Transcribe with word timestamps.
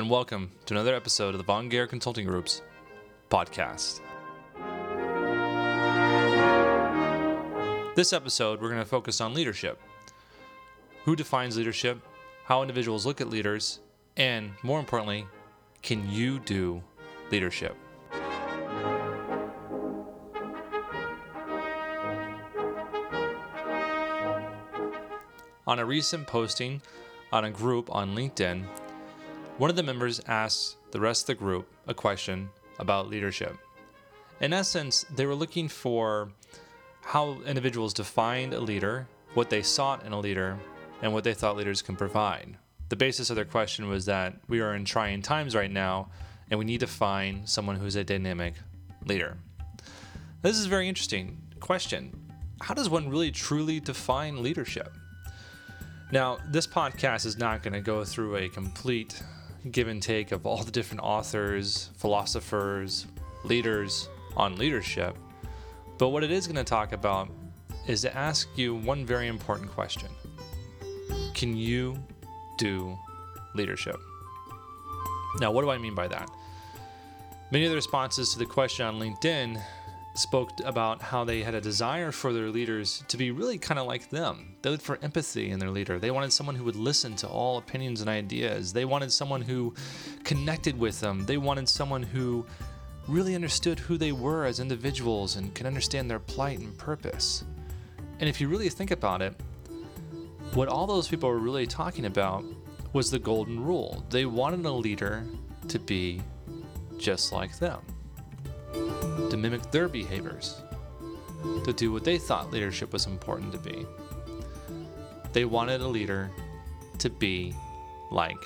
and 0.00 0.08
welcome 0.08 0.50
to 0.64 0.72
another 0.72 0.94
episode 0.94 1.34
of 1.34 1.36
the 1.36 1.44
Von 1.44 1.68
Gehr 1.68 1.86
Consulting 1.86 2.26
Group's 2.26 2.62
podcast. 3.28 4.00
This 7.94 8.14
episode, 8.14 8.62
we're 8.62 8.70
going 8.70 8.80
to 8.80 8.88
focus 8.88 9.20
on 9.20 9.34
leadership. 9.34 9.78
Who 11.04 11.14
defines 11.14 11.58
leadership? 11.58 12.00
How 12.44 12.62
individuals 12.62 13.04
look 13.04 13.20
at 13.20 13.28
leaders? 13.28 13.80
And 14.16 14.52
more 14.62 14.80
importantly, 14.80 15.26
can 15.82 16.10
you 16.10 16.38
do 16.38 16.82
leadership? 17.30 17.76
On 25.66 25.78
a 25.78 25.84
recent 25.84 26.26
posting 26.26 26.80
on 27.32 27.44
a 27.44 27.50
group 27.50 27.94
on 27.94 28.16
LinkedIn, 28.16 28.64
one 29.60 29.68
of 29.68 29.76
the 29.76 29.82
members 29.82 30.22
asked 30.26 30.76
the 30.90 30.98
rest 30.98 31.24
of 31.24 31.26
the 31.26 31.34
group 31.34 31.70
a 31.86 31.92
question 31.92 32.48
about 32.78 33.10
leadership. 33.10 33.58
In 34.40 34.54
essence, 34.54 35.04
they 35.14 35.26
were 35.26 35.34
looking 35.34 35.68
for 35.68 36.30
how 37.02 37.36
individuals 37.44 37.92
defined 37.92 38.54
a 38.54 38.58
leader, 38.60 39.06
what 39.34 39.50
they 39.50 39.60
sought 39.60 40.06
in 40.06 40.12
a 40.12 40.18
leader, 40.18 40.58
and 41.02 41.12
what 41.12 41.24
they 41.24 41.34
thought 41.34 41.58
leaders 41.58 41.82
can 41.82 41.94
provide. 41.94 42.56
The 42.88 42.96
basis 42.96 43.28
of 43.28 43.36
their 43.36 43.44
question 43.44 43.86
was 43.86 44.06
that 44.06 44.34
we 44.48 44.62
are 44.62 44.74
in 44.74 44.86
trying 44.86 45.20
times 45.20 45.54
right 45.54 45.70
now, 45.70 46.08
and 46.48 46.58
we 46.58 46.64
need 46.64 46.80
to 46.80 46.86
find 46.86 47.46
someone 47.46 47.76
who's 47.76 47.96
a 47.96 48.02
dynamic 48.02 48.54
leader. 49.04 49.36
This 50.40 50.56
is 50.56 50.64
a 50.64 50.70
very 50.70 50.88
interesting 50.88 51.36
question. 51.60 52.18
How 52.62 52.72
does 52.72 52.88
one 52.88 53.10
really 53.10 53.30
truly 53.30 53.78
define 53.78 54.42
leadership? 54.42 54.94
Now, 56.12 56.38
this 56.48 56.66
podcast 56.66 57.26
is 57.26 57.36
not 57.36 57.62
going 57.62 57.74
to 57.74 57.82
go 57.82 58.06
through 58.06 58.36
a 58.36 58.48
complete 58.48 59.22
give 59.70 59.88
and 59.88 60.02
take 60.02 60.32
of 60.32 60.46
all 60.46 60.62
the 60.62 60.70
different 60.70 61.02
authors, 61.02 61.90
philosophers, 61.96 63.06
leaders 63.44 64.08
on 64.36 64.56
leadership. 64.56 65.16
But 65.98 66.08
what 66.08 66.24
it 66.24 66.30
is 66.30 66.46
going 66.46 66.56
to 66.56 66.64
talk 66.64 66.92
about 66.92 67.28
is 67.86 68.02
to 68.02 68.16
ask 68.16 68.48
you 68.56 68.74
one 68.74 69.04
very 69.04 69.28
important 69.28 69.70
question 69.70 70.08
Can 71.34 71.56
you 71.56 71.96
do 72.56 72.98
leadership? 73.54 73.96
Now, 75.40 75.50
what 75.52 75.62
do 75.62 75.70
I 75.70 75.78
mean 75.78 75.94
by 75.94 76.08
that? 76.08 76.30
Many 77.52 77.64
of 77.64 77.70
the 77.70 77.76
responses 77.76 78.32
to 78.32 78.38
the 78.38 78.46
question 78.46 78.86
on 78.86 78.98
LinkedIn 78.98 79.60
spoke 80.14 80.50
about 80.64 81.00
how 81.00 81.24
they 81.24 81.42
had 81.42 81.54
a 81.54 81.60
desire 81.60 82.10
for 82.10 82.32
their 82.32 82.48
leaders 82.48 83.04
to 83.08 83.16
be 83.16 83.30
really 83.30 83.58
kind 83.58 83.78
of 83.78 83.86
like 83.86 84.10
them. 84.10 84.56
They 84.62 84.70
looked 84.70 84.82
for 84.82 84.98
empathy 85.02 85.50
in 85.50 85.58
their 85.58 85.70
leader. 85.70 85.98
They 85.98 86.10
wanted 86.10 86.32
someone 86.32 86.56
who 86.56 86.64
would 86.64 86.76
listen 86.76 87.14
to 87.16 87.28
all 87.28 87.58
opinions 87.58 88.00
and 88.00 88.10
ideas. 88.10 88.72
They 88.72 88.84
wanted 88.84 89.12
someone 89.12 89.42
who 89.42 89.74
connected 90.24 90.78
with 90.78 91.00
them. 91.00 91.24
They 91.26 91.36
wanted 91.36 91.68
someone 91.68 92.02
who 92.02 92.44
really 93.06 93.34
understood 93.34 93.78
who 93.78 93.96
they 93.96 94.12
were 94.12 94.44
as 94.44 94.60
individuals 94.60 95.36
and 95.36 95.54
could 95.54 95.66
understand 95.66 96.10
their 96.10 96.18
plight 96.18 96.58
and 96.58 96.76
purpose. 96.76 97.44
And 98.18 98.28
if 98.28 98.40
you 98.40 98.48
really 98.48 98.68
think 98.68 98.90
about 98.90 99.22
it, 99.22 99.34
what 100.54 100.68
all 100.68 100.86
those 100.86 101.08
people 101.08 101.28
were 101.28 101.38
really 101.38 101.66
talking 101.66 102.06
about 102.06 102.44
was 102.92 103.10
the 103.10 103.18
golden 103.18 103.62
rule. 103.62 104.04
They 104.10 104.26
wanted 104.26 104.66
a 104.66 104.72
leader 104.72 105.24
to 105.68 105.78
be 105.78 106.20
just 106.98 107.32
like 107.32 107.56
them 107.58 107.80
to 108.72 109.36
mimic 109.36 109.70
their 109.70 109.88
behaviors, 109.88 110.62
to 111.64 111.72
do 111.72 111.92
what 111.92 112.04
they 112.04 112.18
thought 112.18 112.50
leadership 112.50 112.92
was 112.92 113.06
important 113.06 113.52
to 113.52 113.58
be. 113.58 113.86
They 115.32 115.44
wanted 115.44 115.80
a 115.80 115.86
leader 115.86 116.30
to 116.98 117.10
be 117.10 117.54
like 118.10 118.42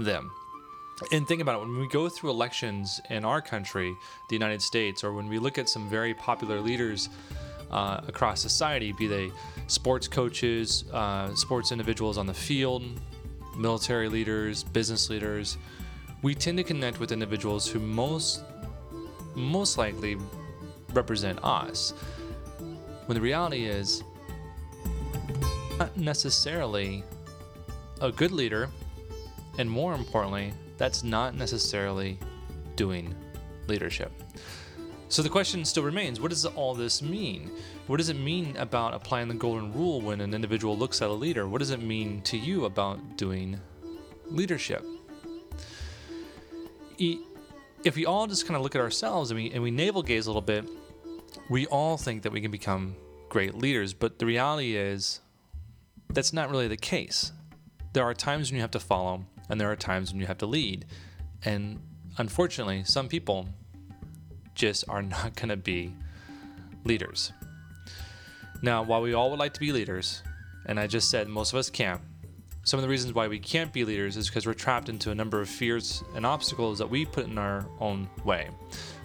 them. 0.00 0.30
And 1.10 1.26
think 1.26 1.42
about 1.42 1.56
it 1.56 1.60
when 1.60 1.78
we 1.78 1.88
go 1.88 2.08
through 2.08 2.30
elections 2.30 3.00
in 3.10 3.24
our 3.24 3.40
country, 3.40 3.96
the 4.28 4.36
United 4.36 4.62
States, 4.62 5.02
or 5.02 5.12
when 5.12 5.28
we 5.28 5.38
look 5.38 5.58
at 5.58 5.68
some 5.68 5.88
very 5.90 6.14
popular 6.14 6.60
leaders 6.60 7.08
uh, 7.70 8.00
across 8.06 8.40
society, 8.40 8.92
be 8.92 9.06
they 9.08 9.32
sports 9.66 10.06
coaches, 10.06 10.84
uh, 10.92 11.34
sports 11.34 11.72
individuals 11.72 12.16
on 12.16 12.26
the 12.26 12.34
field, 12.34 12.84
military 13.56 14.08
leaders, 14.08 14.62
business 14.62 15.10
leaders, 15.10 15.56
we 16.22 16.34
tend 16.34 16.58
to 16.58 16.64
connect 16.64 17.00
with 17.00 17.10
individuals 17.10 17.68
who 17.68 17.80
most 17.80 18.42
most 19.34 19.78
likely 19.78 20.16
represent 20.92 21.38
us. 21.42 21.92
When 23.06 23.14
the 23.14 23.20
reality 23.20 23.66
is, 23.66 24.02
not 25.78 25.96
necessarily 25.96 27.02
a 28.00 28.10
good 28.10 28.32
leader, 28.32 28.68
and 29.58 29.70
more 29.70 29.94
importantly, 29.94 30.52
that's 30.78 31.04
not 31.04 31.34
necessarily 31.34 32.18
doing 32.76 33.14
leadership. 33.66 34.12
So 35.08 35.22
the 35.22 35.28
question 35.28 35.64
still 35.64 35.84
remains 35.84 36.20
what 36.20 36.30
does 36.30 36.44
all 36.44 36.74
this 36.74 37.02
mean? 37.02 37.50
What 37.86 37.98
does 37.98 38.08
it 38.08 38.16
mean 38.16 38.56
about 38.56 38.94
applying 38.94 39.28
the 39.28 39.34
golden 39.34 39.72
rule 39.72 40.00
when 40.00 40.20
an 40.20 40.34
individual 40.34 40.76
looks 40.76 41.02
at 41.02 41.08
a 41.08 41.12
leader? 41.12 41.46
What 41.46 41.58
does 41.58 41.70
it 41.70 41.80
mean 41.82 42.22
to 42.22 42.36
you 42.36 42.64
about 42.64 43.16
doing 43.16 43.60
leadership? 44.26 44.84
If 47.84 47.96
we 47.96 48.06
all 48.06 48.26
just 48.26 48.46
kind 48.46 48.56
of 48.56 48.62
look 48.62 48.74
at 48.74 48.80
ourselves 48.80 49.30
and 49.30 49.38
we 49.38 49.50
and 49.52 49.62
we 49.62 49.70
navel 49.70 50.02
gaze 50.02 50.26
a 50.26 50.30
little 50.30 50.42
bit, 50.42 50.68
we 51.50 51.66
all 51.66 51.96
think 51.96 52.22
that 52.22 52.32
we 52.32 52.40
can 52.40 52.50
become 52.50 52.96
great 53.28 53.54
leaders, 53.54 53.92
but 53.92 54.18
the 54.18 54.26
reality 54.26 54.76
is 54.76 55.20
that's 56.10 56.32
not 56.32 56.50
really 56.50 56.68
the 56.68 56.76
case. 56.76 57.32
There 57.92 58.04
are 58.04 58.14
times 58.14 58.50
when 58.50 58.56
you 58.56 58.62
have 58.62 58.70
to 58.72 58.80
follow 58.80 59.24
and 59.48 59.60
there 59.60 59.70
are 59.70 59.76
times 59.76 60.12
when 60.12 60.20
you 60.20 60.26
have 60.26 60.38
to 60.38 60.46
lead. 60.46 60.86
And 61.44 61.80
unfortunately, 62.16 62.84
some 62.84 63.08
people 63.08 63.48
just 64.54 64.84
are 64.88 65.02
not 65.16 65.34
going 65.34 65.48
to 65.50 65.56
be 65.56 65.94
leaders. 66.84 67.32
Now, 68.62 68.82
while 68.82 69.02
we 69.02 69.12
all 69.12 69.30
would 69.30 69.38
like 69.38 69.52
to 69.54 69.60
be 69.60 69.72
leaders, 69.72 70.22
and 70.66 70.80
I 70.80 70.86
just 70.86 71.10
said 71.10 71.28
most 71.28 71.52
of 71.52 71.58
us 71.58 71.68
can't, 71.68 72.00
some 72.64 72.78
of 72.78 72.82
the 72.82 72.88
reasons 72.88 73.12
why 73.12 73.28
we 73.28 73.38
can't 73.38 73.72
be 73.72 73.84
leaders 73.84 74.16
is 74.16 74.28
because 74.28 74.46
we're 74.46 74.54
trapped 74.54 74.88
into 74.88 75.10
a 75.10 75.14
number 75.14 75.40
of 75.40 75.48
fears 75.48 76.02
and 76.14 76.24
obstacles 76.24 76.78
that 76.78 76.88
we 76.88 77.04
put 77.04 77.26
in 77.26 77.36
our 77.36 77.66
own 77.78 78.08
way. 78.24 78.48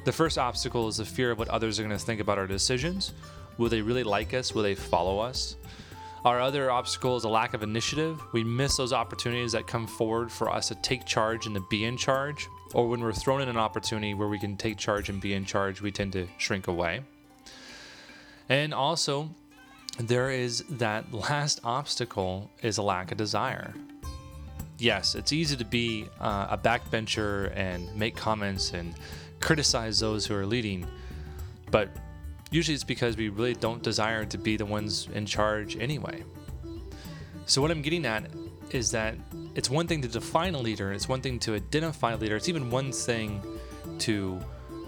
The 0.06 0.14
first 0.14 0.38
obstacle 0.38 0.88
is 0.88 0.97
the 0.97 1.06
fear 1.06 1.31
of 1.31 1.40
what 1.40 1.50
others 1.50 1.78
are 1.78 1.84
going 1.84 1.97
to 1.97 2.03
think 2.03 2.22
about 2.22 2.38
our 2.38 2.47
decisions. 2.47 3.12
Will 3.58 3.68
they 3.68 3.81
really 3.81 4.03
like 4.03 4.34
us? 4.34 4.56
Will 4.56 4.64
they 4.64 4.75
follow 4.75 5.20
us? 5.20 5.58
Our 6.24 6.40
other 6.40 6.72
obstacle 6.72 7.18
is 7.18 7.25
a 7.25 7.30
lack 7.30 7.53
of 7.53 7.62
initiative. 7.62 8.22
We 8.31 8.46
miss 8.46 8.78
those 8.78 8.94
opportunities 8.94 9.52
that 9.52 9.68
come 9.68 9.88
forward 9.88 10.31
for 10.31 10.50
us 10.50 10.70
to 10.70 10.76
take 10.76 11.06
charge 11.06 11.46
and 11.46 11.56
to 11.56 11.66
be 11.70 11.84
in 11.84 11.97
charge. 11.97 12.47
Or 12.74 12.88
when 12.88 13.02
we're 13.02 13.14
thrown 13.14 13.41
in 13.41 13.50
an 13.50 13.58
opportunity 13.58 14.14
where 14.14 14.28
we 14.30 14.40
can 14.40 14.56
take 14.56 14.78
charge 14.78 15.09
and 15.09 15.20
be 15.20 15.34
in 15.34 15.44
charge, 15.44 15.81
we 15.81 15.91
tend 15.91 16.14
to 16.14 16.28
shrink 16.38 16.68
away. 16.68 17.02
And 18.47 18.74
also, 18.74 19.30
there 19.98 20.30
is 20.30 20.64
that 20.70 21.12
last 21.14 21.60
obstacle 21.64 22.50
is 22.62 22.78
a 22.78 22.82
lack 22.82 23.12
of 23.12 23.18
desire. 23.18 23.74
Yes, 24.78 25.16
it's 25.16 25.34
easy 25.34 25.58
to 25.58 25.66
be 25.66 26.08
uh, 26.22 26.48
a 26.52 26.58
backbencher 26.58 27.52
and 27.56 27.94
make 27.96 28.16
comments 28.16 28.74
and 28.74 28.96
criticize 29.42 30.00
those 30.00 30.26
who 30.26 30.36
are 30.36 30.46
leading, 30.46 30.88
but 31.70 31.90
usually 32.50 32.76
it's 32.76 32.84
because 32.84 33.18
we 33.18 33.28
really 33.30 33.54
don't 33.54 33.84
desire 33.84 34.24
to 34.26 34.38
be 34.38 34.56
the 34.56 34.66
ones 34.66 35.10
in 35.14 35.26
charge 35.26 35.76
anyway. 35.78 36.24
So, 37.46 37.62
what 37.62 37.72
I'm 37.72 37.82
getting 37.82 38.06
at 38.06 38.30
is 38.72 38.92
that 38.92 39.16
it's 39.56 39.70
one 39.70 39.88
thing 39.88 40.02
to 40.02 40.08
define 40.08 40.56
a 40.56 40.60
leader, 40.60 40.94
it's 40.94 41.10
one 41.10 41.22
thing 41.22 41.40
to 41.40 41.56
identify 41.56 42.14
a 42.14 42.18
leader, 42.18 42.38
it's 42.38 42.48
even 42.48 42.70
one 42.70 42.92
thing 42.92 43.42
to 44.00 44.40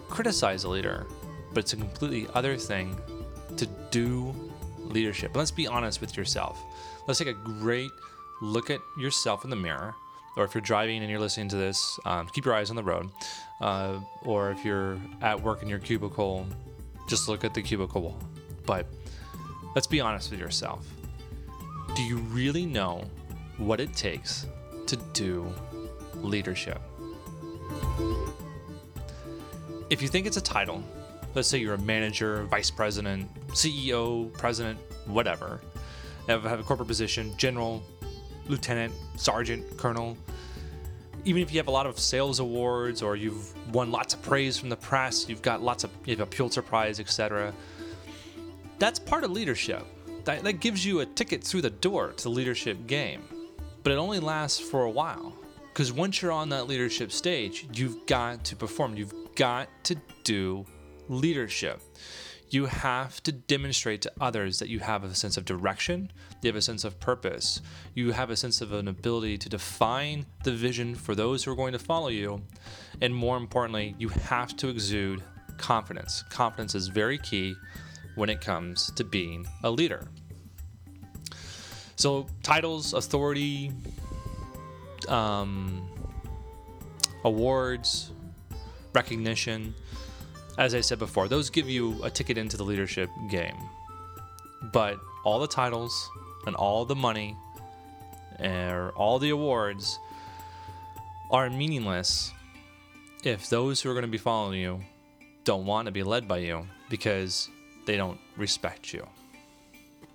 criticize 0.07 0.63
a 0.63 0.69
leader, 0.69 1.05
but 1.53 1.61
it's 1.61 1.73
a 1.73 1.77
completely 1.77 2.27
other 2.33 2.55
thing 2.55 2.95
to 3.57 3.65
do 3.89 4.33
leadership. 4.91 5.35
Let's 5.35 5.51
be 5.51 5.67
honest 5.67 6.01
with 6.01 6.15
yourself. 6.17 6.63
Let's 7.07 7.19
take 7.19 7.29
a 7.29 7.33
great 7.33 7.91
look 8.41 8.69
at 8.69 8.79
yourself 8.97 9.43
in 9.43 9.49
the 9.49 9.55
mirror. 9.55 9.95
Or 10.37 10.45
if 10.45 10.53
you're 10.53 10.61
driving 10.61 11.01
and 11.01 11.09
you're 11.09 11.19
listening 11.19 11.49
to 11.49 11.57
this, 11.57 11.99
um, 12.05 12.27
keep 12.27 12.45
your 12.45 12.53
eyes 12.53 12.69
on 12.69 12.75
the 12.75 12.83
road. 12.83 13.09
Uh, 13.59 13.99
or 14.23 14.51
if 14.51 14.63
you're 14.63 14.97
at 15.21 15.41
work 15.41 15.61
in 15.61 15.67
your 15.67 15.79
cubicle, 15.79 16.47
just 17.07 17.27
look 17.27 17.43
at 17.43 17.53
the 17.53 17.61
cubicle 17.61 18.01
wall. 18.01 18.19
But 18.65 18.87
let's 19.75 19.87
be 19.87 19.99
honest 19.99 20.31
with 20.31 20.39
yourself. 20.39 20.87
Do 21.95 22.03
you 22.03 22.17
really 22.17 22.65
know 22.65 23.03
what 23.57 23.79
it 23.81 23.93
takes 23.93 24.47
to 24.87 24.95
do 25.13 25.53
leadership? 26.15 26.81
If 29.89 30.01
you 30.01 30.07
think 30.07 30.25
it's 30.25 30.37
a 30.37 30.41
title, 30.41 30.81
let's 31.35 31.47
say 31.47 31.57
you're 31.57 31.75
a 31.75 31.79
manager, 31.79 32.43
vice 32.45 32.69
president, 32.69 33.29
CEO, 33.49 34.31
president, 34.33 34.79
whatever, 35.05 35.61
have, 36.27 36.43
have 36.43 36.59
a 36.59 36.63
corporate 36.63 36.87
position, 36.87 37.35
general, 37.37 37.81
lieutenant, 38.47 38.93
sergeant, 39.15 39.77
colonel. 39.77 40.17
Even 41.23 41.41
if 41.41 41.51
you 41.51 41.59
have 41.59 41.67
a 41.67 41.71
lot 41.71 41.85
of 41.85 41.99
sales 41.99 42.39
awards 42.39 43.01
or 43.01 43.15
you've 43.15 43.53
won 43.73 43.91
lots 43.91 44.13
of 44.13 44.21
praise 44.21 44.57
from 44.57 44.69
the 44.69 44.75
press, 44.75 45.29
you've 45.29 45.41
got 45.41 45.61
lots 45.61 45.83
of 45.83 45.91
you 46.05 46.15
have 46.15 46.21
a 46.21 46.25
Pulitzer 46.25 46.61
Prize, 46.61 46.99
etc. 46.99 47.53
That's 48.79 48.99
part 48.99 49.23
of 49.23 49.31
leadership. 49.31 49.85
That, 50.25 50.43
that 50.43 50.53
gives 50.53 50.85
you 50.85 50.99
a 50.99 51.05
ticket 51.05 51.43
through 51.43 51.61
the 51.61 51.69
door 51.69 52.13
to 52.13 52.23
the 52.23 52.29
leadership 52.29 52.87
game, 52.87 53.23
but 53.83 53.91
it 53.91 53.95
only 53.95 54.19
lasts 54.19 54.59
for 54.59 54.83
a 54.83 54.89
while. 54.89 55.35
Because 55.67 55.91
Because 55.91 55.93
once 55.93 56.21
you're 56.21 56.31
on 56.31 56.49
that 56.49 56.67
leadership 56.67 57.11
stage, 57.11 57.67
you've 57.73 58.05
got 58.05 58.43
to 58.45 58.55
perform, 58.55 58.95
you've 58.97 59.13
got 59.35 59.69
to 59.85 59.95
do 60.23 60.65
leadership. 61.11 61.81
You 62.49 62.65
have 62.65 63.21
to 63.23 63.31
demonstrate 63.31 64.01
to 64.01 64.11
others 64.19 64.59
that 64.59 64.67
you 64.67 64.79
have 64.79 65.03
a 65.03 65.15
sense 65.15 65.37
of 65.37 65.45
direction, 65.45 66.11
you 66.41 66.47
have 66.47 66.55
a 66.55 66.61
sense 66.61 66.83
of 66.83 66.99
purpose, 66.99 67.61
you 67.93 68.11
have 68.11 68.29
a 68.29 68.35
sense 68.35 68.59
of 68.59 68.73
an 68.73 68.87
ability 68.87 69.37
to 69.37 69.49
define 69.49 70.25
the 70.43 70.51
vision 70.51 70.95
for 70.95 71.15
those 71.15 71.43
who 71.43 71.51
are 71.51 71.55
going 71.55 71.71
to 71.73 71.79
follow 71.79 72.09
you, 72.09 72.41
and 73.01 73.15
more 73.15 73.37
importantly, 73.37 73.95
you 73.99 74.09
have 74.09 74.55
to 74.57 74.67
exude 74.67 75.23
confidence. 75.57 76.23
Confidence 76.29 76.75
is 76.75 76.87
very 76.87 77.17
key 77.17 77.55
when 78.15 78.29
it 78.29 78.41
comes 78.41 78.91
to 78.91 79.03
being 79.03 79.47
a 79.63 79.71
leader. 79.71 80.07
So, 81.95 82.25
titles, 82.43 82.93
authority, 82.93 83.71
um, 85.07 85.87
awards, 87.23 88.11
recognition, 88.93 89.73
as 90.57 90.75
I 90.75 90.81
said 90.81 90.99
before, 90.99 91.27
those 91.27 91.49
give 91.49 91.69
you 91.69 92.01
a 92.03 92.09
ticket 92.09 92.37
into 92.37 92.57
the 92.57 92.63
leadership 92.63 93.09
game. 93.29 93.57
But 94.73 94.99
all 95.23 95.39
the 95.39 95.47
titles 95.47 96.09
and 96.45 96.55
all 96.55 96.85
the 96.85 96.95
money 96.95 97.35
or 98.39 98.91
all 98.95 99.19
the 99.19 99.29
awards 99.29 99.99
are 101.29 101.49
meaningless 101.49 102.31
if 103.23 103.49
those 103.49 103.81
who 103.81 103.89
are 103.89 103.93
going 103.93 104.03
to 104.03 104.11
be 104.11 104.17
following 104.17 104.59
you 104.59 104.79
don't 105.43 105.65
want 105.65 105.85
to 105.85 105.91
be 105.91 106.03
led 106.03 106.27
by 106.27 106.37
you 106.37 106.67
because 106.89 107.49
they 107.85 107.97
don't 107.97 108.19
respect 108.37 108.93
you. 108.93 109.07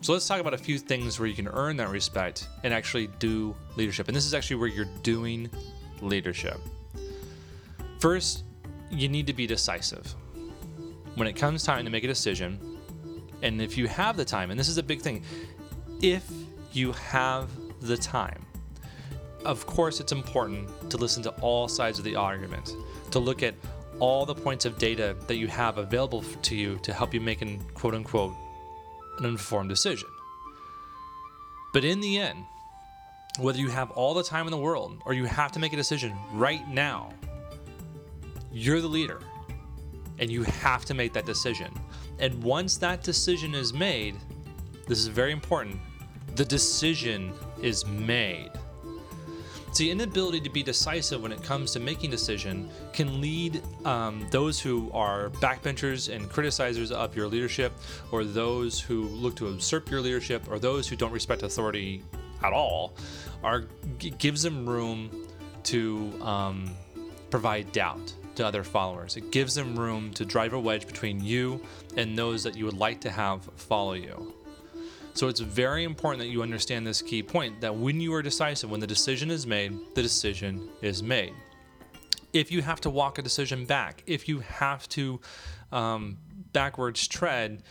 So 0.02 0.12
let's 0.12 0.28
talk 0.28 0.40
about 0.40 0.54
a 0.54 0.58
few 0.58 0.78
things 0.78 1.18
where 1.18 1.26
you 1.26 1.34
can 1.34 1.48
earn 1.48 1.76
that 1.78 1.88
respect 1.88 2.48
and 2.62 2.74
actually 2.74 3.08
do 3.18 3.54
leadership. 3.76 4.08
And 4.08 4.16
this 4.16 4.26
is 4.26 4.34
actually 4.34 4.56
where 4.56 4.68
you're 4.68 4.88
doing 5.02 5.48
leadership. 6.00 6.60
First, 7.98 8.44
you 8.90 9.08
need 9.08 9.26
to 9.26 9.32
be 9.32 9.46
decisive. 9.46 10.14
When 11.16 11.26
it 11.26 11.32
comes 11.32 11.62
time 11.62 11.82
to 11.86 11.90
make 11.90 12.04
a 12.04 12.06
decision, 12.06 12.60
and 13.40 13.60
if 13.62 13.78
you 13.78 13.88
have 13.88 14.18
the 14.18 14.24
time, 14.24 14.50
and 14.50 14.60
this 14.60 14.68
is 14.68 14.76
a 14.76 14.82
big 14.82 15.00
thing, 15.00 15.24
if 16.02 16.30
you 16.72 16.92
have 16.92 17.48
the 17.80 17.96
time, 17.96 18.44
of 19.46 19.64
course, 19.64 19.98
it's 19.98 20.12
important 20.12 20.68
to 20.90 20.98
listen 20.98 21.22
to 21.22 21.30
all 21.40 21.68
sides 21.68 21.98
of 21.98 22.04
the 22.04 22.16
argument, 22.16 22.74
to 23.12 23.18
look 23.18 23.42
at 23.42 23.54
all 23.98 24.26
the 24.26 24.34
points 24.34 24.66
of 24.66 24.76
data 24.76 25.16
that 25.26 25.36
you 25.36 25.48
have 25.48 25.78
available 25.78 26.22
to 26.42 26.54
you 26.54 26.78
to 26.82 26.92
help 26.92 27.14
you 27.14 27.20
make 27.22 27.40
an 27.40 27.60
quote 27.72 27.94
unquote 27.94 28.34
an 29.18 29.24
informed 29.24 29.70
decision. 29.70 30.08
But 31.72 31.82
in 31.82 32.02
the 32.02 32.18
end, 32.18 32.44
whether 33.38 33.58
you 33.58 33.70
have 33.70 33.90
all 33.92 34.12
the 34.12 34.22
time 34.22 34.46
in 34.46 34.50
the 34.50 34.58
world 34.58 35.00
or 35.06 35.14
you 35.14 35.24
have 35.24 35.50
to 35.52 35.58
make 35.58 35.72
a 35.72 35.76
decision 35.76 36.14
right 36.32 36.68
now, 36.68 37.14
you're 38.52 38.82
the 38.82 38.86
leader 38.86 39.20
and 40.18 40.30
you 40.30 40.42
have 40.44 40.84
to 40.86 40.94
make 40.94 41.12
that 41.12 41.26
decision. 41.26 41.72
And 42.18 42.42
once 42.42 42.76
that 42.78 43.02
decision 43.02 43.54
is 43.54 43.72
made, 43.72 44.16
this 44.86 44.98
is 44.98 45.08
very 45.08 45.32
important, 45.32 45.78
the 46.34 46.44
decision 46.44 47.32
is 47.62 47.86
made. 47.86 48.50
The 49.76 49.90
inability 49.90 50.40
to 50.40 50.48
be 50.48 50.62
decisive 50.62 51.22
when 51.22 51.32
it 51.32 51.42
comes 51.42 51.72
to 51.72 51.80
making 51.80 52.10
decision 52.10 52.70
can 52.94 53.20
lead 53.20 53.62
um, 53.84 54.26
those 54.30 54.58
who 54.58 54.90
are 54.92 55.28
backbenchers 55.28 56.14
and 56.14 56.30
criticizers 56.30 56.90
of 56.90 57.14
your 57.14 57.28
leadership, 57.28 57.72
or 58.10 58.24
those 58.24 58.80
who 58.80 59.02
look 59.08 59.36
to 59.36 59.48
usurp 59.48 59.90
your 59.90 60.00
leadership, 60.00 60.50
or 60.50 60.58
those 60.58 60.88
who 60.88 60.96
don't 60.96 61.12
respect 61.12 61.42
authority 61.42 62.02
at 62.42 62.54
all, 62.54 62.94
are 63.42 63.66
gives 63.98 64.42
them 64.42 64.66
room 64.66 65.28
to 65.64 66.10
um, 66.22 66.70
provide 67.28 67.70
doubt 67.72 68.14
to 68.36 68.46
other 68.46 68.62
followers. 68.62 69.16
It 69.16 69.30
gives 69.30 69.54
them 69.54 69.78
room 69.78 70.12
to 70.14 70.24
drive 70.24 70.52
a 70.52 70.60
wedge 70.60 70.86
between 70.86 71.22
you 71.22 71.64
and 71.96 72.16
those 72.16 72.42
that 72.44 72.56
you 72.56 72.64
would 72.64 72.76
like 72.76 73.00
to 73.02 73.10
have 73.10 73.44
follow 73.56 73.94
you. 73.94 74.34
So 75.14 75.28
it's 75.28 75.40
very 75.40 75.84
important 75.84 76.22
that 76.22 76.28
you 76.28 76.42
understand 76.42 76.86
this 76.86 77.00
key 77.00 77.22
point 77.22 77.60
that 77.62 77.74
when 77.74 78.00
you 78.00 78.12
are 78.12 78.22
decisive, 78.22 78.70
when 78.70 78.80
the 78.80 78.86
decision 78.86 79.30
is 79.30 79.46
made, 79.46 79.72
the 79.94 80.02
decision 80.02 80.68
is 80.82 81.02
made. 81.02 81.32
If 82.34 82.52
you 82.52 82.60
have 82.60 82.82
to 82.82 82.90
walk 82.90 83.18
a 83.18 83.22
decision 83.22 83.64
back, 83.64 84.02
if 84.06 84.28
you 84.28 84.40
have 84.40 84.86
to 84.90 85.20
um, 85.72 86.18
backwards 86.52 87.08
tread 87.08 87.62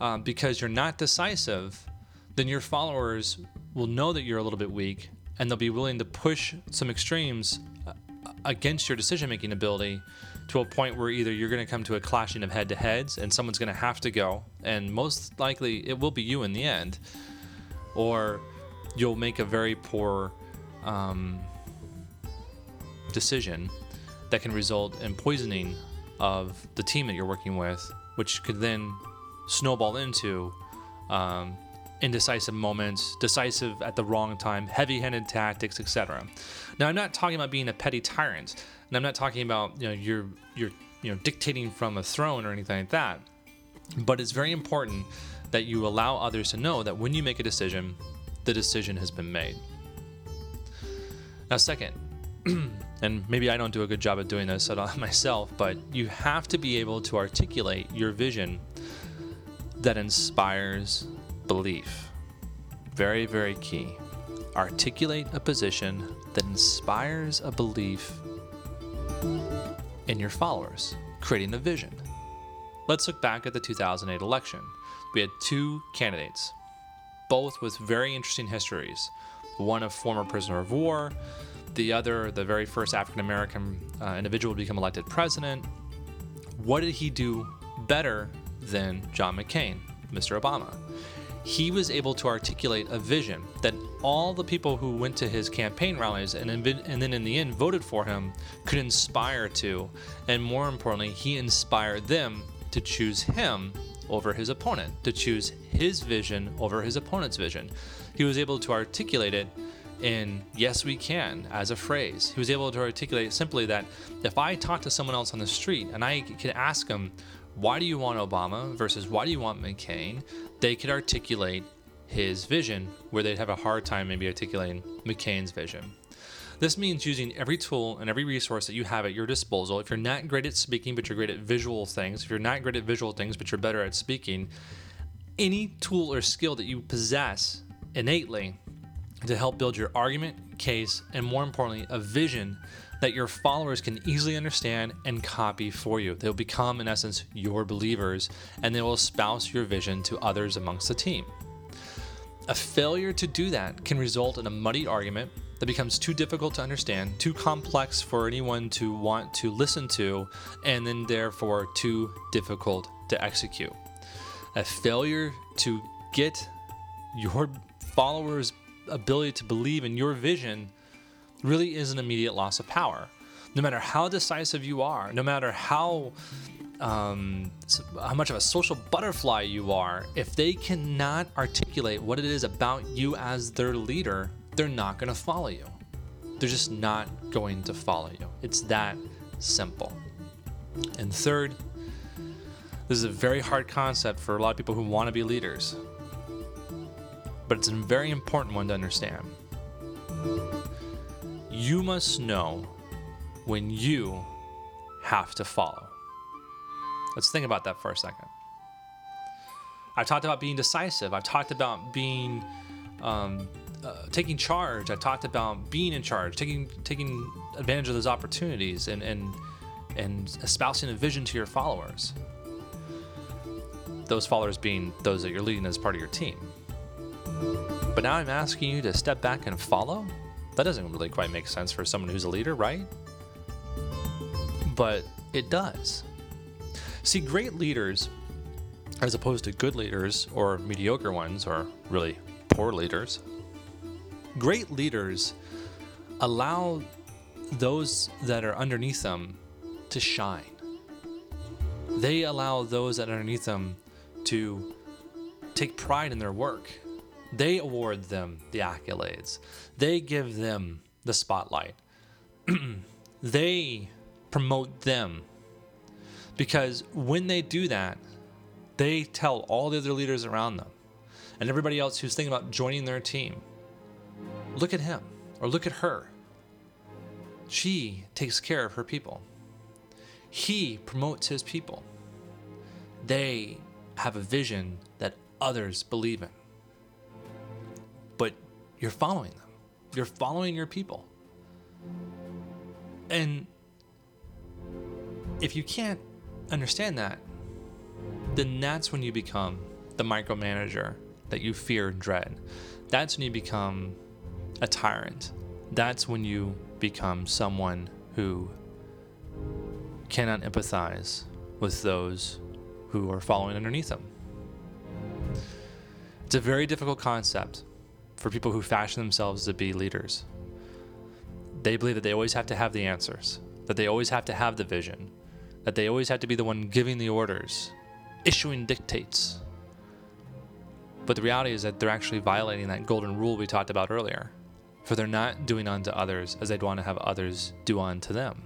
um, 0.00 0.22
because 0.22 0.62
you're 0.62 0.70
not 0.70 0.96
decisive, 0.96 1.78
then 2.36 2.48
your 2.48 2.60
followers 2.60 3.38
will 3.74 3.86
know 3.86 4.14
that 4.14 4.22
you're 4.22 4.38
a 4.38 4.42
little 4.42 4.58
bit 4.58 4.70
weak 4.70 5.10
and 5.38 5.50
they'll 5.50 5.58
be 5.58 5.70
willing 5.70 5.98
to 5.98 6.04
push 6.04 6.54
some 6.70 6.88
extremes 6.88 7.58
uh, 7.58 7.73
against 8.44 8.88
your 8.88 8.96
decision 8.96 9.28
making 9.30 9.52
ability 9.52 10.00
to 10.48 10.60
a 10.60 10.64
point 10.64 10.96
where 10.96 11.08
either 11.08 11.32
you're 11.32 11.48
going 11.48 11.64
to 11.64 11.70
come 11.70 11.82
to 11.84 11.94
a 11.94 12.00
clashing 12.00 12.42
of 12.42 12.52
head 12.52 12.68
to 12.68 12.74
heads 12.74 13.18
and 13.18 13.32
someone's 13.32 13.58
going 13.58 13.72
to 13.72 13.78
have 13.78 14.00
to 14.00 14.10
go, 14.10 14.44
and 14.62 14.92
most 14.92 15.38
likely 15.40 15.88
it 15.88 15.98
will 15.98 16.10
be 16.10 16.22
you 16.22 16.42
in 16.42 16.52
the 16.52 16.62
end, 16.62 16.98
or 17.94 18.40
you'll 18.96 19.16
make 19.16 19.38
a 19.38 19.44
very 19.44 19.74
poor 19.74 20.32
um, 20.84 21.40
decision 23.12 23.70
that 24.30 24.42
can 24.42 24.52
result 24.52 25.00
in 25.02 25.14
poisoning 25.14 25.74
of 26.20 26.66
the 26.74 26.82
team 26.82 27.06
that 27.06 27.14
you're 27.14 27.24
working 27.24 27.56
with, 27.56 27.92
which 28.16 28.42
could 28.42 28.60
then 28.60 28.92
snowball 29.46 29.96
into 29.96 30.52
um, 31.10 31.56
indecisive 32.00 32.54
moments, 32.54 33.16
decisive 33.20 33.80
at 33.82 33.96
the 33.96 34.04
wrong 34.04 34.36
time, 34.36 34.66
heavy 34.66 35.00
handed 35.00 35.28
tactics, 35.28 35.80
etc. 35.80 36.26
Now, 36.78 36.88
I'm 36.88 36.94
not 36.94 37.14
talking 37.14 37.36
about 37.36 37.50
being 37.50 37.68
a 37.68 37.72
petty 37.72 38.00
tyrant, 38.00 38.64
and 38.88 38.96
I'm 38.96 39.02
not 39.02 39.14
talking 39.14 39.42
about 39.42 39.80
you 39.80 39.88
know 39.88 39.94
you're 39.94 40.26
you're 40.54 40.70
you 41.02 41.12
know 41.12 41.18
dictating 41.22 41.70
from 41.70 41.98
a 41.98 42.02
throne 42.02 42.44
or 42.44 42.52
anything 42.52 42.78
like 42.78 42.90
that. 42.90 43.20
But 43.98 44.20
it's 44.20 44.32
very 44.32 44.52
important 44.52 45.04
that 45.50 45.64
you 45.64 45.86
allow 45.86 46.16
others 46.16 46.50
to 46.50 46.56
know 46.56 46.82
that 46.82 46.96
when 46.96 47.14
you 47.14 47.22
make 47.22 47.38
a 47.38 47.42
decision, 47.42 47.94
the 48.44 48.52
decision 48.52 48.96
has 48.96 49.10
been 49.10 49.30
made. 49.30 49.56
Now, 51.50 51.58
second, 51.58 51.94
and 53.02 53.28
maybe 53.28 53.50
I 53.50 53.56
don't 53.56 53.72
do 53.72 53.82
a 53.82 53.86
good 53.86 54.00
job 54.00 54.18
of 54.18 54.28
doing 54.28 54.46
this 54.46 54.70
at 54.70 54.78
all 54.78 54.90
myself, 54.98 55.52
but 55.56 55.76
you 55.92 56.08
have 56.08 56.48
to 56.48 56.58
be 56.58 56.78
able 56.78 57.00
to 57.02 57.16
articulate 57.16 57.86
your 57.92 58.12
vision 58.12 58.58
that 59.76 59.96
inspires 59.96 61.06
belief. 61.46 62.10
Very, 62.94 63.26
very 63.26 63.54
key. 63.56 63.96
Articulate 64.56 65.26
a 65.32 65.40
position 65.40 66.14
that 66.34 66.44
inspires 66.44 67.40
a 67.40 67.50
belief 67.50 68.12
in 70.06 70.18
your 70.18 70.30
followers, 70.30 70.96
creating 71.20 71.54
a 71.54 71.58
vision. 71.58 71.94
Let's 72.86 73.08
look 73.08 73.20
back 73.22 73.46
at 73.46 73.52
the 73.52 73.60
2008 73.60 74.20
election. 74.20 74.60
We 75.14 75.20
had 75.22 75.30
two 75.40 75.82
candidates, 75.94 76.52
both 77.28 77.60
with 77.62 77.76
very 77.78 78.14
interesting 78.14 78.46
histories. 78.46 79.10
One 79.56 79.84
a 79.84 79.90
former 79.90 80.24
prisoner 80.24 80.58
of 80.58 80.72
war, 80.72 81.12
the 81.74 81.92
other 81.92 82.30
the 82.30 82.44
very 82.44 82.66
first 82.66 82.94
African 82.94 83.20
American 83.20 83.80
uh, 84.00 84.14
individual 84.16 84.54
to 84.54 84.58
become 84.58 84.78
elected 84.78 85.06
president. 85.06 85.64
What 86.62 86.80
did 86.80 86.92
he 86.92 87.10
do 87.10 87.46
better 87.86 88.30
than 88.60 89.02
John 89.12 89.36
McCain, 89.36 89.78
Mr. 90.12 90.40
Obama? 90.40 90.74
He 91.44 91.70
was 91.70 91.90
able 91.90 92.14
to 92.14 92.26
articulate 92.26 92.88
a 92.90 92.98
vision 92.98 93.42
that 93.60 93.74
all 94.02 94.32
the 94.32 94.42
people 94.42 94.78
who 94.78 94.96
went 94.96 95.14
to 95.16 95.28
his 95.28 95.50
campaign 95.50 95.96
rallies 95.98 96.34
and, 96.34 96.50
and 96.50 97.02
then 97.02 97.12
in 97.12 97.22
the 97.22 97.38
end 97.38 97.54
voted 97.54 97.84
for 97.84 98.04
him 98.04 98.32
could 98.64 98.78
inspire 98.78 99.48
to. 99.48 99.88
And 100.26 100.42
more 100.42 100.68
importantly, 100.68 101.10
he 101.10 101.36
inspired 101.36 102.06
them 102.06 102.42
to 102.70 102.80
choose 102.80 103.22
him 103.22 103.72
over 104.08 104.32
his 104.32 104.48
opponent, 104.48 104.92
to 105.04 105.12
choose 105.12 105.52
his 105.70 106.00
vision 106.00 106.52
over 106.58 106.82
his 106.82 106.96
opponent's 106.96 107.36
vision. 107.36 107.70
He 108.14 108.24
was 108.24 108.38
able 108.38 108.58
to 108.60 108.72
articulate 108.72 109.34
it 109.34 109.46
in 110.02 110.42
yes 110.56 110.84
we 110.84 110.96
can 110.96 111.46
as 111.52 111.70
a 111.70 111.76
phrase 111.76 112.32
he 112.34 112.40
was 112.40 112.50
able 112.50 112.70
to 112.70 112.80
articulate 112.80 113.32
simply 113.32 113.64
that 113.64 113.84
if 114.24 114.36
i 114.36 114.54
talk 114.54 114.82
to 114.82 114.90
someone 114.90 115.14
else 115.14 115.32
on 115.32 115.38
the 115.38 115.46
street 115.46 115.86
and 115.92 116.04
i 116.04 116.20
can 116.20 116.50
ask 116.50 116.88
them 116.88 117.12
why 117.54 117.78
do 117.78 117.84
you 117.84 117.98
want 117.98 118.18
Obama 118.18 118.74
versus 118.76 119.08
why 119.08 119.24
do 119.24 119.30
you 119.30 119.40
want 119.40 119.62
McCain, 119.62 120.22
they 120.60 120.74
could 120.74 120.90
articulate 120.90 121.64
his 122.06 122.44
vision 122.44 122.88
where 123.10 123.22
they'd 123.22 123.38
have 123.38 123.48
a 123.48 123.56
hard 123.56 123.84
time 123.84 124.08
maybe 124.08 124.26
articulating 124.26 124.82
McCain's 125.04 125.50
vision. 125.50 125.92
This 126.60 126.78
means 126.78 127.04
using 127.04 127.36
every 127.36 127.58
tool 127.58 127.98
and 127.98 128.08
every 128.08 128.24
resource 128.24 128.66
that 128.66 128.74
you 128.74 128.84
have 128.84 129.04
at 129.04 129.12
your 129.12 129.26
disposal. 129.26 129.80
If 129.80 129.90
you're 129.90 129.96
not 129.96 130.28
great 130.28 130.46
at 130.46 130.56
speaking, 130.56 130.94
but 130.94 131.08
you're 131.08 131.16
great 131.16 131.30
at 131.30 131.40
visual 131.40 131.84
things, 131.84 132.22
if 132.22 132.30
you're 132.30 132.38
not 132.38 132.62
great 132.62 132.76
at 132.76 132.84
visual 132.84 133.12
things, 133.12 133.36
but 133.36 133.50
you're 133.50 133.58
better 133.58 133.82
at 133.82 133.94
speaking, 133.94 134.48
any 135.38 135.74
tool 135.80 136.12
or 136.12 136.22
skill 136.22 136.54
that 136.56 136.64
you 136.64 136.80
possess 136.80 137.62
innately 137.94 138.58
to 139.26 139.36
help 139.36 139.58
build 139.58 139.76
your 139.76 139.90
argument, 139.94 140.58
case, 140.58 141.02
and 141.12 141.24
more 141.24 141.42
importantly, 141.42 141.86
a 141.90 141.98
vision 141.98 142.56
that 143.04 143.12
your 143.12 143.28
followers 143.28 143.82
can 143.82 144.00
easily 144.08 144.34
understand 144.34 144.94
and 145.04 145.22
copy 145.22 145.70
for 145.70 146.00
you. 146.00 146.14
They'll 146.14 146.32
become, 146.32 146.80
in 146.80 146.88
essence, 146.88 147.24
your 147.34 147.62
believers, 147.66 148.30
and 148.62 148.74
they 148.74 148.80
will 148.80 148.94
espouse 148.94 149.52
your 149.52 149.64
vision 149.64 150.02
to 150.04 150.18
others 150.20 150.56
amongst 150.56 150.88
the 150.88 150.94
team. 150.94 151.26
A 152.48 152.54
failure 152.54 153.12
to 153.12 153.26
do 153.26 153.50
that 153.50 153.84
can 153.84 153.98
result 153.98 154.38
in 154.38 154.46
a 154.46 154.50
muddy 154.50 154.86
argument 154.86 155.30
that 155.58 155.66
becomes 155.66 155.98
too 155.98 156.14
difficult 156.14 156.54
to 156.54 156.62
understand, 156.62 157.20
too 157.20 157.34
complex 157.34 158.00
for 158.00 158.26
anyone 158.26 158.70
to 158.70 158.94
want 158.94 159.34
to 159.34 159.50
listen 159.50 159.86
to, 159.88 160.26
and 160.64 160.86
then 160.86 161.04
therefore 161.06 161.68
too 161.74 162.10
difficult 162.32 162.88
to 163.10 163.22
execute. 163.22 163.74
A 164.56 164.64
failure 164.64 165.30
to 165.56 165.82
get 166.14 166.48
your 167.18 167.50
followers' 167.94 168.54
ability 168.88 169.32
to 169.32 169.44
believe 169.44 169.84
in 169.84 169.94
your 169.94 170.14
vision 170.14 170.70
really 171.44 171.76
is 171.76 171.92
an 171.92 171.98
immediate 172.00 172.34
loss 172.34 172.58
of 172.58 172.66
power. 172.66 173.08
No 173.54 173.62
matter 173.62 173.78
how 173.78 174.08
decisive 174.08 174.64
you 174.64 174.82
are, 174.82 175.12
no 175.12 175.22
matter 175.22 175.52
how 175.52 176.12
um, 176.80 177.52
how 178.00 178.14
much 178.14 178.30
of 178.30 178.36
a 178.36 178.40
social 178.40 178.76
butterfly 178.90 179.42
you 179.42 179.70
are, 179.70 180.06
if 180.16 180.34
they 180.34 180.52
cannot 180.52 181.28
articulate 181.38 182.02
what 182.02 182.18
it 182.18 182.24
is 182.24 182.42
about 182.42 182.84
you 182.88 183.14
as 183.14 183.52
their 183.52 183.76
leader, 183.76 184.30
they're 184.56 184.66
not 184.66 184.98
going 184.98 185.08
to 185.08 185.14
follow 185.14 185.48
you. 185.48 185.64
They're 186.38 186.48
just 186.48 186.72
not 186.72 187.08
going 187.30 187.62
to 187.64 187.74
follow 187.74 188.10
you. 188.10 188.28
It's 188.42 188.62
that 188.62 188.96
simple. 189.38 189.96
And 190.98 191.14
third, 191.14 191.54
this 192.88 192.98
is 192.98 193.04
a 193.04 193.08
very 193.08 193.40
hard 193.40 193.68
concept 193.68 194.18
for 194.18 194.36
a 194.36 194.42
lot 194.42 194.50
of 194.50 194.56
people 194.56 194.74
who 194.74 194.82
want 194.82 195.06
to 195.06 195.12
be 195.12 195.22
leaders, 195.22 195.76
but 197.46 197.56
it's 197.58 197.68
a 197.68 197.74
very 197.74 198.10
important 198.10 198.54
one 198.54 198.66
to 198.68 198.74
understand. 198.74 199.24
You 201.54 201.84
must 201.84 202.18
know 202.18 202.66
when 203.44 203.70
you 203.70 204.24
have 205.04 205.36
to 205.36 205.44
follow. 205.44 205.86
Let's 207.14 207.30
think 207.30 207.46
about 207.46 207.62
that 207.62 207.80
for 207.80 207.92
a 207.92 207.96
second. 207.96 208.26
I've 209.96 210.08
talked 210.08 210.24
about 210.24 210.40
being 210.40 210.56
decisive. 210.56 211.14
I've 211.14 211.22
talked 211.22 211.52
about 211.52 211.92
being 211.92 212.44
um, 213.02 213.48
uh, 213.84 214.06
taking 214.10 214.36
charge. 214.36 214.90
I 214.90 214.96
talked 214.96 215.24
about 215.24 215.70
being 215.70 215.92
in 215.92 216.02
charge, 216.02 216.34
taking 216.34 216.68
taking 216.82 217.30
advantage 217.56 217.86
of 217.86 217.94
those 217.94 218.08
opportunities, 218.08 218.88
and 218.88 219.00
and 219.00 219.32
and 219.94 220.36
espousing 220.42 220.90
a 220.90 220.94
vision 220.94 221.24
to 221.24 221.38
your 221.38 221.46
followers. 221.46 222.14
Those 224.06 224.26
followers 224.26 224.58
being 224.58 224.92
those 225.04 225.22
that 225.22 225.30
you're 225.30 225.40
leading 225.40 225.66
as 225.66 225.78
part 225.78 225.94
of 225.94 226.00
your 226.00 226.10
team. 226.10 226.36
But 227.94 228.02
now 228.02 228.14
I'm 228.14 228.28
asking 228.28 228.70
you 228.70 228.82
to 228.82 228.92
step 228.92 229.20
back 229.20 229.46
and 229.46 229.60
follow. 229.60 230.04
That 230.56 230.62
doesn't 230.62 230.90
really 230.92 231.08
quite 231.08 231.30
make 231.30 231.46
sense 231.46 231.72
for 231.72 231.84
someone 231.84 232.10
who's 232.10 232.24
a 232.24 232.28
leader, 232.28 232.54
right? 232.54 232.82
But 234.76 235.04
it 235.32 235.50
does. 235.50 236.04
See, 237.02 237.20
great 237.20 237.54
leaders, 237.54 238.08
as 239.00 239.14
opposed 239.14 239.44
to 239.44 239.52
good 239.52 239.74
leaders 239.74 240.28
or 240.32 240.58
mediocre 240.58 241.12
ones 241.12 241.46
or 241.46 241.66
really 241.90 242.18
poor 242.48 242.72
leaders, 242.72 243.20
great 244.38 244.70
leaders 244.70 245.34
allow 246.20 246.82
those 247.52 248.10
that 248.22 248.44
are 248.44 248.56
underneath 248.56 249.02
them 249.02 249.36
to 249.90 250.00
shine. 250.00 250.44
They 251.98 252.22
allow 252.22 252.62
those 252.62 252.96
that 252.96 253.08
are 253.08 253.12
underneath 253.12 253.44
them 253.44 253.76
to 254.24 254.74
take 255.54 255.76
pride 255.76 256.12
in 256.12 256.18
their 256.18 256.32
work. 256.32 256.70
They 257.36 257.58
award 257.58 258.04
them 258.04 258.38
the 258.50 258.60
accolades. 258.60 259.38
They 259.76 260.00
give 260.00 260.36
them 260.36 260.82
the 261.04 261.14
spotlight. 261.14 261.74
they 263.22 263.88
promote 264.30 264.82
them 264.82 265.22
because 266.36 266.84
when 266.92 267.26
they 267.26 267.42
do 267.42 267.68
that, 267.68 267.98
they 268.76 269.04
tell 269.04 269.38
all 269.48 269.70
the 269.70 269.78
other 269.78 269.92
leaders 269.92 270.24
around 270.24 270.56
them 270.56 270.66
and 271.40 271.48
everybody 271.48 271.78
else 271.78 271.98
who's 271.98 272.14
thinking 272.14 272.32
about 272.32 272.50
joining 272.50 272.84
their 272.84 273.00
team 273.00 273.40
look 274.56 274.74
at 274.74 274.80
him 274.80 275.00
or 275.40 275.48
look 275.48 275.66
at 275.66 275.72
her. 275.74 276.08
She 277.48 278.04
takes 278.14 278.40
care 278.40 278.64
of 278.64 278.74
her 278.74 278.84
people. 278.84 279.20
He 280.30 280.78
promotes 280.84 281.28
his 281.28 281.42
people. 281.42 281.84
They 283.06 283.58
have 283.96 284.16
a 284.16 284.20
vision 284.20 284.78
that 284.98 285.14
others 285.40 285.82
believe 285.82 286.22
in. 286.22 286.28
You're 288.78 288.90
following 288.90 289.30
them, 289.32 289.48
you're 289.94 290.04
following 290.04 290.54
your 290.54 290.66
people. 290.66 291.06
And 293.10 293.46
if 295.40 295.54
you 295.56 295.62
can't 295.62 296.00
understand 296.50 296.98
that, 296.98 297.18
then 298.34 298.60
that's 298.60 298.92
when 298.92 299.02
you 299.02 299.12
become 299.12 299.58
the 299.96 300.04
micromanager 300.04 300.94
that 301.30 301.40
you 301.40 301.54
fear 301.54 301.88
and 301.88 301.98
dread. 301.98 302.40
That's 302.88 303.16
when 303.16 303.24
you 303.24 303.30
become 303.30 303.94
a 304.60 304.66
tyrant. 304.66 305.32
That's 305.72 306.08
when 306.08 306.24
you 306.24 306.54
become 306.80 307.26
someone 307.26 307.90
who 308.14 308.50
cannot 310.08 310.42
empathize 310.42 311.24
with 311.60 311.82
those 311.82 312.40
who 312.88 313.10
are 313.10 313.20
following 313.20 313.56
underneath 313.56 313.88
them. 313.88 314.02
It's 316.26 316.34
a 316.34 316.40
very 316.40 316.66
difficult 316.66 316.98
concept 316.98 317.64
for 318.24 318.30
people 318.30 318.50
who 318.50 318.62
fashion 318.62 319.02
themselves 319.02 319.44
to 319.44 319.52
be 319.52 319.74
leaders. 319.74 320.24
They 321.62 321.76
believe 321.76 321.94
that 321.96 322.00
they 322.00 322.14
always 322.14 322.32
have 322.32 322.46
to 322.46 322.56
have 322.56 322.72
the 322.72 322.86
answers, 322.86 323.40
that 323.66 323.76
they 323.76 323.86
always 323.86 324.08
have 324.08 324.24
to 324.24 324.32
have 324.32 324.56
the 324.56 324.64
vision, 324.64 325.10
that 325.64 325.74
they 325.74 325.90
always 325.90 326.08
have 326.08 326.20
to 326.20 326.26
be 326.26 326.34
the 326.34 326.42
one 326.42 326.68
giving 326.68 326.96
the 326.96 327.10
orders, 327.10 327.70
issuing 328.24 328.64
dictates. 328.64 329.40
But 331.04 331.16
the 331.16 331.22
reality 331.22 331.52
is 331.52 331.60
that 331.64 331.78
they're 331.78 331.90
actually 331.90 332.20
violating 332.20 332.66
that 332.68 332.86
golden 332.86 333.14
rule 333.14 333.36
we 333.36 333.46
talked 333.46 333.68
about 333.68 333.90
earlier, 333.90 334.30
for 334.84 334.96
they're 334.96 335.06
not 335.06 335.44
doing 335.44 335.68
unto 335.68 335.90
others 335.90 336.38
as 336.40 336.48
they'd 336.48 336.62
want 336.62 336.78
to 336.78 336.84
have 336.84 336.96
others 336.96 337.52
do 337.66 337.78
unto 337.78 338.14
them. 338.14 338.42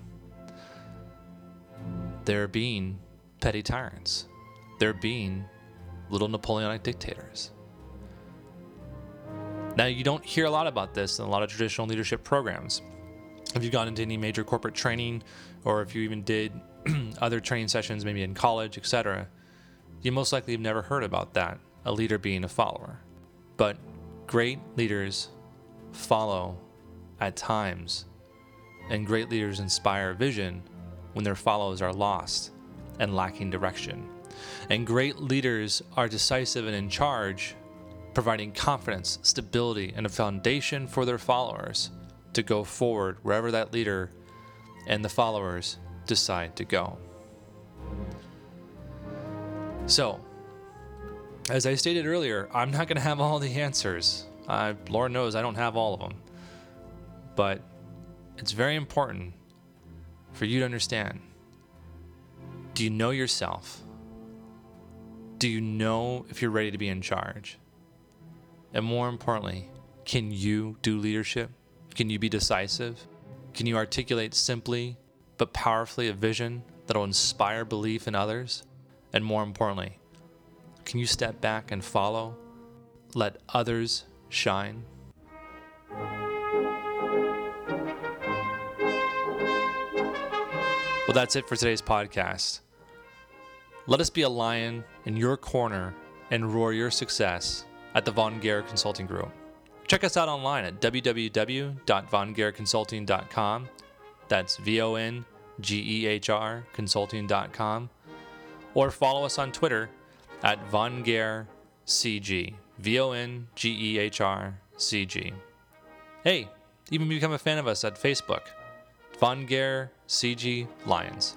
They're 2.24 2.48
being 2.48 2.98
petty 3.40 3.62
tyrants. 3.62 4.26
They're 4.80 4.92
being 4.92 5.44
little 6.10 6.26
Napoleonic 6.26 6.82
dictators. 6.82 7.52
Now, 9.78 9.86
you 9.86 10.02
don't 10.02 10.24
hear 10.24 10.46
a 10.46 10.50
lot 10.50 10.66
about 10.66 10.92
this 10.92 11.20
in 11.20 11.24
a 11.24 11.28
lot 11.28 11.44
of 11.44 11.50
traditional 11.50 11.86
leadership 11.86 12.24
programs. 12.24 12.82
If 13.54 13.62
you've 13.62 13.70
gone 13.70 13.86
into 13.86 14.02
any 14.02 14.16
major 14.16 14.42
corporate 14.42 14.74
training, 14.74 15.22
or 15.64 15.82
if 15.82 15.94
you 15.94 16.02
even 16.02 16.24
did 16.24 16.52
other 17.20 17.38
training 17.38 17.68
sessions, 17.68 18.04
maybe 18.04 18.24
in 18.24 18.34
college, 18.34 18.76
etc., 18.76 19.28
you 20.02 20.10
most 20.10 20.32
likely 20.32 20.52
have 20.52 20.60
never 20.60 20.82
heard 20.82 21.04
about 21.04 21.32
that 21.34 21.60
a 21.84 21.92
leader 21.92 22.18
being 22.18 22.42
a 22.42 22.48
follower. 22.48 22.98
But 23.56 23.76
great 24.26 24.58
leaders 24.74 25.28
follow 25.92 26.58
at 27.20 27.36
times, 27.36 28.06
and 28.90 29.06
great 29.06 29.30
leaders 29.30 29.60
inspire 29.60 30.12
vision 30.12 30.60
when 31.12 31.24
their 31.24 31.36
followers 31.36 31.80
are 31.80 31.92
lost 31.92 32.50
and 32.98 33.14
lacking 33.14 33.50
direction. 33.50 34.08
And 34.70 34.84
great 34.84 35.18
leaders 35.18 35.84
are 35.96 36.08
decisive 36.08 36.66
and 36.66 36.74
in 36.74 36.90
charge, 36.90 37.54
providing 38.18 38.50
confidence, 38.50 39.20
stability, 39.22 39.92
and 39.94 40.04
a 40.04 40.08
foundation 40.08 40.88
for 40.88 41.04
their 41.04 41.18
followers 41.18 41.92
to 42.32 42.42
go 42.42 42.64
forward 42.64 43.16
wherever 43.22 43.52
that 43.52 43.72
leader 43.72 44.10
and 44.88 45.04
the 45.04 45.08
followers 45.08 45.76
decide 46.04 46.56
to 46.56 46.64
go. 46.64 46.98
So, 49.86 50.18
as 51.48 51.64
I 51.64 51.76
stated 51.76 52.06
earlier, 52.06 52.48
I'm 52.52 52.72
not 52.72 52.88
going 52.88 52.96
to 52.96 53.02
have 53.02 53.20
all 53.20 53.38
the 53.38 53.54
answers. 53.54 54.26
Uh, 54.48 54.74
Lord 54.88 55.12
knows 55.12 55.36
I 55.36 55.40
don't 55.40 55.54
have 55.54 55.76
all 55.76 55.94
of 55.94 56.00
them. 56.00 56.16
But 57.36 57.62
it's 58.36 58.50
very 58.50 58.74
important 58.74 59.32
for 60.32 60.44
you 60.44 60.58
to 60.58 60.64
understand 60.64 61.20
do 62.74 62.82
you 62.82 62.90
know 62.90 63.10
yourself? 63.10 63.80
Do 65.38 65.46
you 65.46 65.60
know 65.60 66.26
if 66.30 66.42
you're 66.42 66.50
ready 66.50 66.72
to 66.72 66.78
be 66.78 66.88
in 66.88 67.00
charge? 67.00 67.58
And 68.74 68.84
more 68.84 69.08
importantly, 69.08 69.70
can 70.04 70.30
you 70.30 70.76
do 70.82 70.98
leadership? 70.98 71.50
Can 71.94 72.10
you 72.10 72.18
be 72.18 72.28
decisive? 72.28 73.06
Can 73.54 73.66
you 73.66 73.76
articulate 73.76 74.34
simply 74.34 74.96
but 75.36 75.52
powerfully 75.52 76.08
a 76.08 76.12
vision 76.12 76.62
that'll 76.86 77.04
inspire 77.04 77.64
belief 77.64 78.06
in 78.06 78.14
others? 78.14 78.62
And 79.12 79.24
more 79.24 79.42
importantly, 79.42 79.98
can 80.84 81.00
you 81.00 81.06
step 81.06 81.40
back 81.40 81.70
and 81.70 81.84
follow? 81.84 82.36
Let 83.14 83.38
others 83.48 84.04
shine? 84.28 84.84
Well, 91.08 91.14
that's 91.14 91.36
it 91.36 91.48
for 91.48 91.56
today's 91.56 91.80
podcast. 91.80 92.60
Let 93.86 94.00
us 94.00 94.10
be 94.10 94.22
a 94.22 94.28
lion 94.28 94.84
in 95.06 95.16
your 95.16 95.38
corner 95.38 95.94
and 96.30 96.52
roar 96.52 96.74
your 96.74 96.90
success 96.90 97.64
at 97.98 98.04
the 98.04 98.12
Von 98.12 98.40
Gehr 98.40 98.64
Consulting 98.68 99.08
Group. 99.08 99.32
Check 99.88 100.04
us 100.04 100.16
out 100.16 100.28
online 100.28 100.64
at 100.64 100.80
www.vongehrconsulting.com. 100.80 103.68
That's 104.28 104.56
V 104.58 104.80
O 104.80 104.94
N 104.94 105.24
G 105.60 105.82
E 105.84 106.06
H 106.06 106.30
R 106.30 106.64
consulting.com. 106.72 107.90
Or 108.74 108.92
follow 108.92 109.24
us 109.24 109.38
on 109.38 109.50
Twitter 109.50 109.90
at 110.44 110.64
Von 110.70 111.02
Gehr 111.02 111.46
CG. 111.86 112.54
V 112.78 113.00
O 113.00 113.10
N 113.10 113.48
G 113.56 113.70
E 113.70 113.98
H 113.98 114.20
R 114.20 114.56
C 114.76 115.04
G. 115.04 115.32
Hey, 116.22 116.48
even 116.92 117.08
become 117.08 117.32
a 117.32 117.38
fan 117.38 117.58
of 117.58 117.66
us 117.66 117.82
at 117.82 118.00
Facebook. 118.00 118.42
Von 119.18 119.44
Gehr 119.44 119.88
CG 120.06 120.68
Lions. 120.86 121.34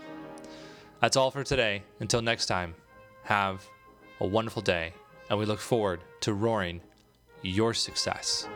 That's 1.00 1.18
all 1.18 1.32
for 1.32 1.44
today. 1.44 1.82
Until 2.00 2.22
next 2.22 2.46
time, 2.46 2.75
have 3.24 3.65
a 4.20 4.27
wonderful 4.27 4.62
day, 4.62 4.94
and 5.32 5.40
we 5.40 5.46
look 5.46 5.62
forward 5.62 6.02
to 6.20 6.34
roaring 6.34 6.82
your 7.42 7.74
success. 7.74 8.50